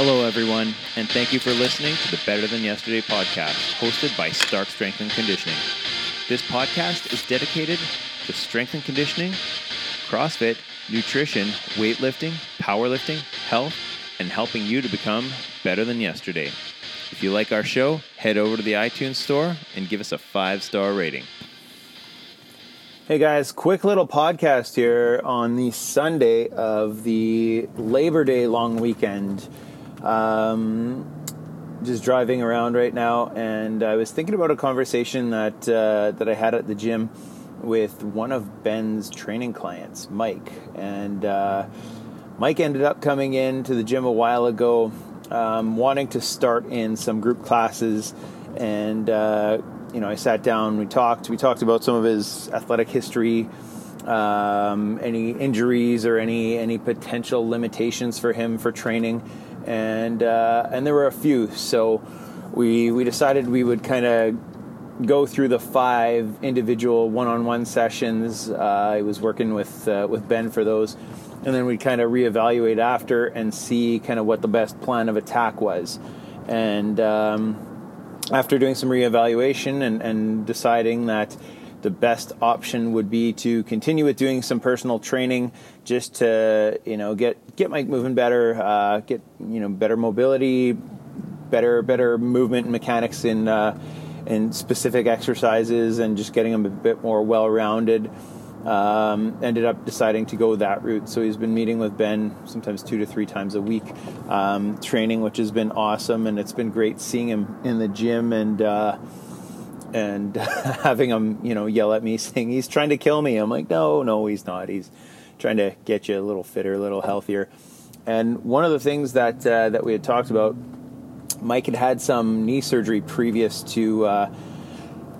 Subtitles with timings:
[0.00, 4.30] Hello, everyone, and thank you for listening to the Better Than Yesterday podcast, hosted by
[4.30, 5.58] Stark Strength and Conditioning.
[6.28, 7.80] This podcast is dedicated
[8.26, 9.32] to strength and conditioning,
[10.08, 10.56] CrossFit,
[10.88, 12.30] nutrition, weightlifting,
[12.60, 13.74] powerlifting, health,
[14.20, 15.30] and helping you to become
[15.64, 16.46] better than yesterday.
[17.10, 20.18] If you like our show, head over to the iTunes store and give us a
[20.18, 21.24] five star rating.
[23.08, 29.48] Hey guys, quick little podcast here on the Sunday of the Labor Day long weekend.
[30.02, 31.06] Um,
[31.82, 36.28] just driving around right now, and I was thinking about a conversation that uh, that
[36.28, 37.10] I had at the gym
[37.62, 41.66] with one of Ben's training clients, Mike, and uh,
[42.38, 44.92] Mike ended up coming in to the gym a while ago,
[45.30, 48.14] um, wanting to start in some group classes,
[48.56, 49.58] and uh,
[49.92, 53.48] you know I sat down, we talked, we talked about some of his athletic history.
[54.04, 59.20] Um, any injuries or any any potential limitations for him for training,
[59.66, 61.50] and uh, and there were a few.
[61.52, 62.02] So
[62.52, 68.50] we we decided we would kind of go through the five individual one-on-one sessions.
[68.50, 70.96] Uh, I was working with uh, with Ben for those,
[71.44, 75.08] and then we'd kind of reevaluate after and see kind of what the best plan
[75.08, 75.98] of attack was.
[76.48, 77.56] And um,
[78.32, 81.36] after doing some reevaluation and, and deciding that
[81.82, 85.52] the best option would be to continue with doing some personal training
[85.84, 90.72] just to you know get get Mike moving better, uh, get you know better mobility,
[90.72, 93.78] better better movement mechanics in uh,
[94.26, 98.10] in specific exercises, and just getting him a bit more well rounded.
[98.64, 101.08] Um, ended up deciding to go that route.
[101.08, 103.84] So he's been meeting with Ben sometimes two to three times a week,
[104.28, 108.32] um, training, which has been awesome, and it's been great seeing him in the gym
[108.32, 108.60] and.
[108.60, 108.98] Uh,
[109.92, 110.36] and
[110.82, 113.36] having him, you know, yell at me saying he's trying to kill me.
[113.36, 114.68] I'm like, no, no, he's not.
[114.68, 114.90] He's
[115.38, 117.48] trying to get you a little fitter, a little healthier.
[118.06, 120.56] And one of the things that uh, that we had talked about,
[121.42, 124.30] Mike had had some knee surgery previous to uh,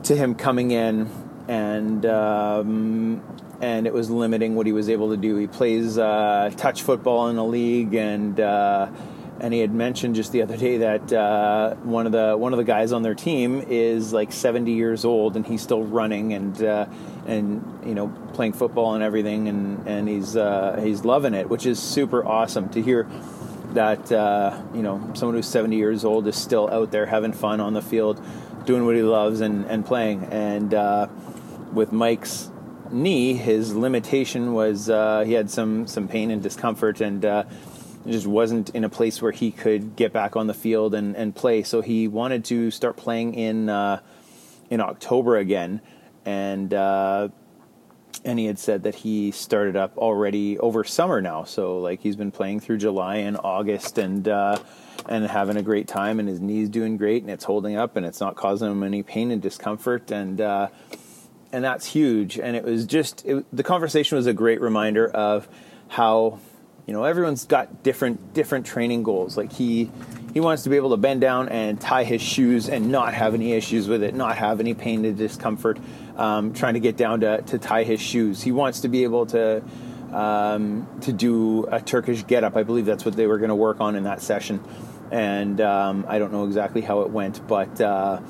[0.04, 1.10] to him coming in,
[1.48, 3.22] and um,
[3.60, 5.36] and it was limiting what he was able to do.
[5.36, 8.88] He plays uh, touch football in a league, and uh,
[9.40, 12.56] and he had mentioned just the other day that uh, one of the one of
[12.56, 16.62] the guys on their team is like 70 years old and he's still running and
[16.62, 16.86] uh,
[17.26, 21.66] and you know playing football and everything and and he's uh, he's loving it, which
[21.66, 23.08] is super awesome to hear
[23.74, 27.60] that uh, you know someone who's 70 years old is still out there having fun
[27.60, 28.20] on the field,
[28.64, 30.24] doing what he loves and and playing.
[30.24, 31.06] And uh,
[31.72, 32.50] with Mike's
[32.90, 37.24] knee, his limitation was uh, he had some some pain and discomfort and
[38.10, 41.34] just wasn't in a place where he could get back on the field and, and
[41.34, 41.62] play.
[41.62, 44.00] So he wanted to start playing in uh,
[44.70, 45.80] in October again,
[46.24, 47.28] and uh,
[48.24, 51.44] and he had said that he started up already over summer now.
[51.44, 54.58] So like he's been playing through July and August and uh,
[55.08, 58.04] and having a great time, and his knee's doing great, and it's holding up, and
[58.04, 60.68] it's not causing him any pain and discomfort, and uh,
[61.52, 62.38] and that's huge.
[62.38, 65.48] And it was just it, the conversation was a great reminder of
[65.88, 66.40] how
[66.88, 69.36] you know everyone's got different different training goals.
[69.36, 69.90] Like he
[70.32, 73.34] he wants to be able to bend down and tie his shoes and not have
[73.34, 75.78] any issues with it not have any pain and discomfort
[76.16, 78.42] um, trying to get down to, to tie his shoes.
[78.42, 79.62] He wants to be able to
[80.12, 83.54] um, to do a turkish get up i believe that's what they were going to
[83.54, 84.64] work on in that session.
[85.10, 88.20] And um, i don't know exactly how it went but uh,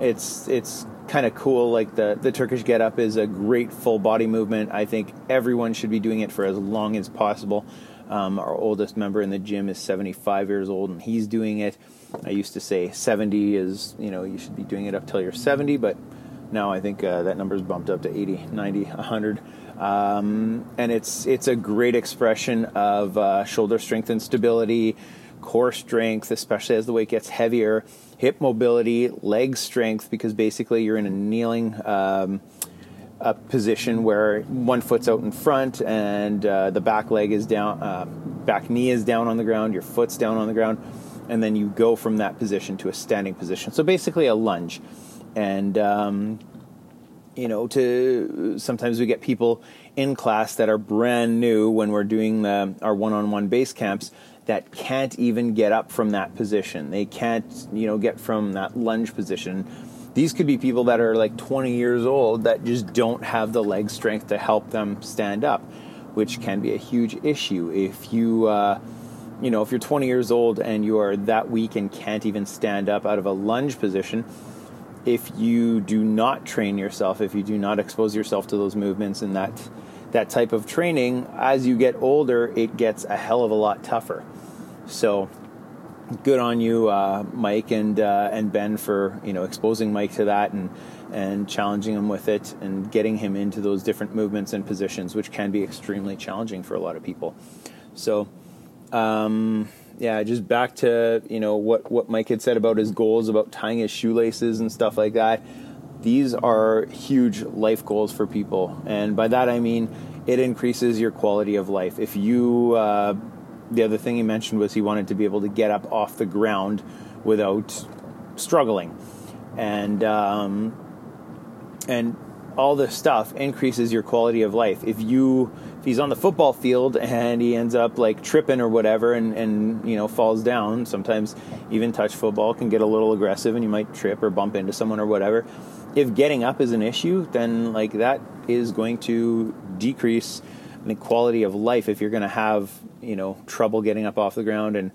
[0.00, 1.70] it's it's kind of cool.
[1.72, 4.70] Like the the turkish get up is a great full body movement.
[4.72, 7.64] I think everyone should be doing it for as long as possible
[8.08, 11.76] um, our oldest member in the gym is 75 years old and he's doing it.
[12.24, 15.20] I used to say 70 is, you know, you should be doing it up till
[15.20, 15.96] you're 70, but
[16.50, 19.40] now I think uh, that number's bumped up to 80, 90, 100.
[19.78, 24.96] Um, and it's it's a great expression of uh, shoulder strength and stability,
[25.40, 27.84] core strength, especially as the weight gets heavier,
[28.16, 32.40] hip mobility, leg strength, because basically you're in a kneeling um,
[33.20, 37.82] a position where one foot's out in front and uh, the back leg is down,
[37.82, 40.78] uh, back knee is down on the ground, your foot's down on the ground,
[41.28, 43.72] and then you go from that position to a standing position.
[43.72, 44.80] So basically a lunge.
[45.34, 46.38] And, um,
[47.34, 49.62] you know, to sometimes we get people
[49.96, 54.10] in class that are brand new when we're doing the, our one-on-one base camps
[54.46, 56.90] that can't even get up from that position.
[56.90, 59.64] They can't, you know, get from that lunge position
[60.14, 63.62] these could be people that are like 20 years old that just don't have the
[63.62, 65.60] leg strength to help them stand up,
[66.14, 67.70] which can be a huge issue.
[67.70, 68.80] If you, uh,
[69.40, 72.46] you know, if you're 20 years old and you are that weak and can't even
[72.46, 74.24] stand up out of a lunge position,
[75.04, 79.22] if you do not train yourself, if you do not expose yourself to those movements
[79.22, 79.68] and that
[80.12, 83.84] that type of training, as you get older, it gets a hell of a lot
[83.84, 84.24] tougher.
[84.86, 85.28] So,
[86.22, 90.26] good on you, uh, Mike and uh, and Ben, for you know exposing Mike to
[90.26, 90.70] that and
[91.12, 95.30] and challenging him with it and getting him into those different movements and positions, which
[95.30, 97.34] can be extremely challenging for a lot of people.
[97.94, 98.28] So,
[98.92, 99.68] um,
[99.98, 103.52] yeah, just back to you know what what Mike had said about his goals about
[103.52, 105.42] tying his shoelaces and stuff like that.
[106.00, 109.88] These are huge life goals for people, and by that I mean
[110.26, 111.98] it increases your quality of life.
[111.98, 113.14] If you uh,
[113.70, 116.16] the other thing he mentioned was he wanted to be able to get up off
[116.16, 116.82] the ground
[117.24, 117.86] without
[118.36, 118.96] struggling,
[119.56, 120.76] and um,
[121.88, 122.16] and
[122.56, 124.82] all this stuff increases your quality of life.
[124.84, 128.68] If you if he's on the football field and he ends up like tripping or
[128.68, 131.36] whatever and, and you know falls down, sometimes
[131.70, 134.72] even touch football can get a little aggressive and you might trip or bump into
[134.72, 135.46] someone or whatever.
[135.94, 140.42] If getting up is an issue, then like that is going to decrease
[140.86, 142.70] the quality of life if you're going to have
[143.02, 144.90] you know trouble getting up off the ground and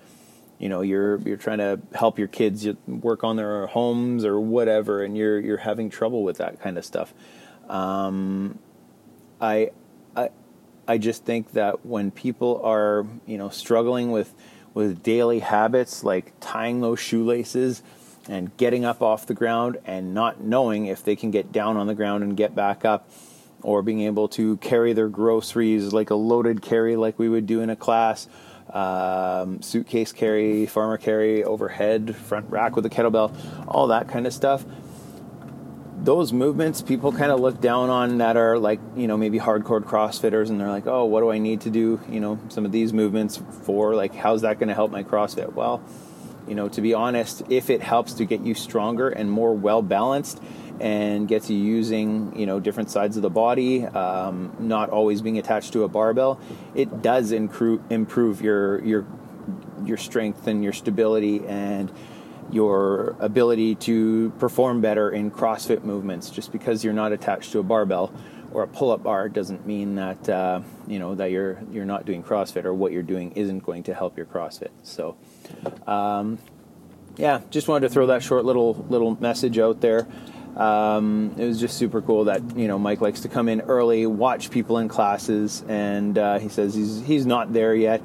[0.60, 5.04] you know you're you're trying to help your kids work on their homes or whatever
[5.04, 7.14] and you're you're having trouble with that kind of stuff
[7.70, 8.58] um,
[9.42, 9.72] I
[10.16, 10.30] I
[10.88, 14.34] I just think that when people are you know struggling with
[14.74, 17.84] with daily habits like tying those shoelaces
[18.28, 21.88] and getting up off the ground and not knowing if they can get down on
[21.88, 23.10] the ground and get back up
[23.64, 27.62] or being able to carry their groceries like a loaded carry like we would do
[27.62, 28.28] in a class.
[28.70, 33.36] Um, suitcase carry farmer carry overhead front rack with a kettlebell
[33.68, 34.66] all that kind of stuff.
[35.98, 39.82] Those movements people kind of look down on that are like you know maybe hardcore
[39.82, 42.00] crossfitters and they're like oh what do i need to do?
[42.10, 45.54] You know some of these movements for like how's that going to help my crossfit?
[45.54, 45.84] Well
[46.48, 49.82] you know to be honest if it helps to get you stronger and more well
[49.82, 50.42] balanced
[50.80, 55.38] and gets you using you know different sides of the body, um, not always being
[55.38, 56.40] attached to a barbell.
[56.76, 59.06] It does improve improve your your
[59.86, 61.92] your strength and your stability and
[62.52, 66.30] your ability to perform better in CrossFit movements.
[66.30, 68.14] Just because you're not attached to a barbell
[68.52, 72.24] or a pull-up bar doesn't mean that uh, you know that you're you're not doing
[72.24, 74.70] CrossFit or what you're doing isn't going to help your CrossFit.
[74.84, 75.16] So,
[75.88, 76.38] um,
[77.18, 80.08] yeah, just wanted to throw that short little little message out there.
[80.56, 84.06] Um, it was just super cool that you know Mike likes to come in early,
[84.06, 88.02] watch people in classes, and uh, he says he's he's not there yet.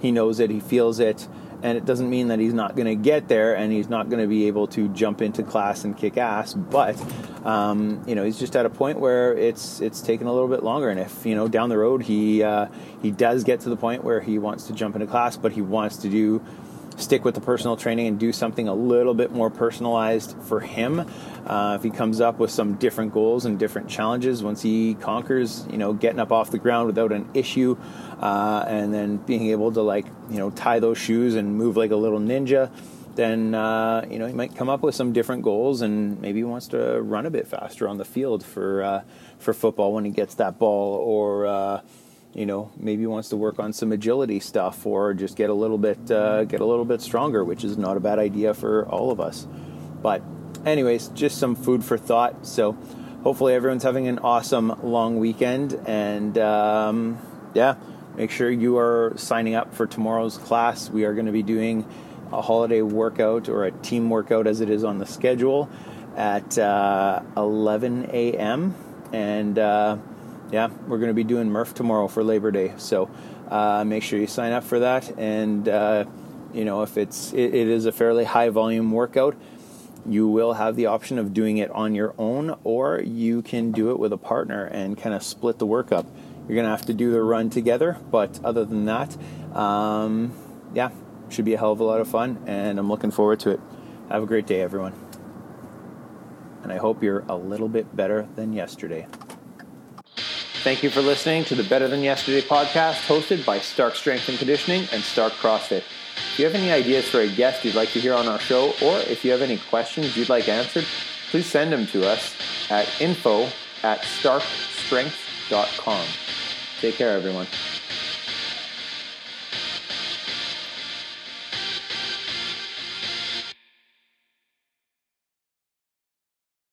[0.00, 1.26] He knows it, he feels it,
[1.62, 4.22] and it doesn't mean that he's not going to get there and he's not going
[4.22, 6.54] to be able to jump into class and kick ass.
[6.54, 6.96] But
[7.44, 10.62] um, you know he's just at a point where it's it's taken a little bit
[10.62, 12.66] longer, and if you know down the road he uh,
[13.02, 15.62] he does get to the point where he wants to jump into class, but he
[15.62, 16.40] wants to do
[16.98, 21.06] stick with the personal training and do something a little bit more personalized for him.
[21.46, 25.66] Uh, if he comes up with some different goals and different challenges, once he conquers,
[25.70, 27.76] you know, getting up off the ground without an issue,
[28.20, 31.90] uh, and then being able to like, you know, tie those shoes and move like
[31.90, 32.70] a little ninja,
[33.18, 36.44] then uh, you know he might come up with some different goals, and maybe he
[36.44, 39.02] wants to run a bit faster on the field for uh,
[39.40, 41.80] for football when he gets that ball, or uh,
[42.38, 45.76] you know maybe wants to work on some agility stuff or just get a little
[45.76, 49.10] bit uh, get a little bit stronger which is not a bad idea for all
[49.10, 49.46] of us.
[50.00, 50.22] But
[50.64, 52.46] anyways just some food for thought.
[52.46, 52.72] So
[53.24, 57.18] hopefully everyone's having an awesome long weekend and um,
[57.54, 57.74] yeah
[58.14, 60.88] make sure you are signing up for tomorrow's class.
[60.88, 61.84] We are going to be doing
[62.32, 65.68] a holiday workout or a team workout as it is on the schedule
[66.16, 68.74] at uh, 11 a.m
[69.12, 69.96] and uh,
[70.50, 72.72] yeah, we're going to be doing Murph tomorrow for Labor Day.
[72.78, 73.10] So
[73.48, 75.18] uh, make sure you sign up for that.
[75.18, 76.04] And uh,
[76.52, 79.36] you know, if it's it, it is a fairly high volume workout,
[80.06, 83.90] you will have the option of doing it on your own, or you can do
[83.90, 86.06] it with a partner and kind of split the work up.
[86.46, 89.14] You're going to have to do the run together, but other than that,
[89.54, 90.32] um,
[90.74, 90.90] yeah,
[91.28, 93.60] should be a hell of a lot of fun, and I'm looking forward to it.
[94.08, 94.94] Have a great day, everyone.
[96.62, 99.06] And I hope you're a little bit better than yesterday.
[100.68, 104.36] Thank you for listening to the Better Than Yesterday podcast hosted by Stark Strength and
[104.36, 105.78] Conditioning and Stark CrossFit.
[105.78, 108.74] If you have any ideas for a guest you'd like to hear on our show,
[108.82, 110.84] or if you have any questions you'd like answered,
[111.30, 112.36] please send them to us
[112.68, 113.48] at info
[113.82, 116.06] at starkstrength.com.
[116.82, 117.46] Take care, everyone.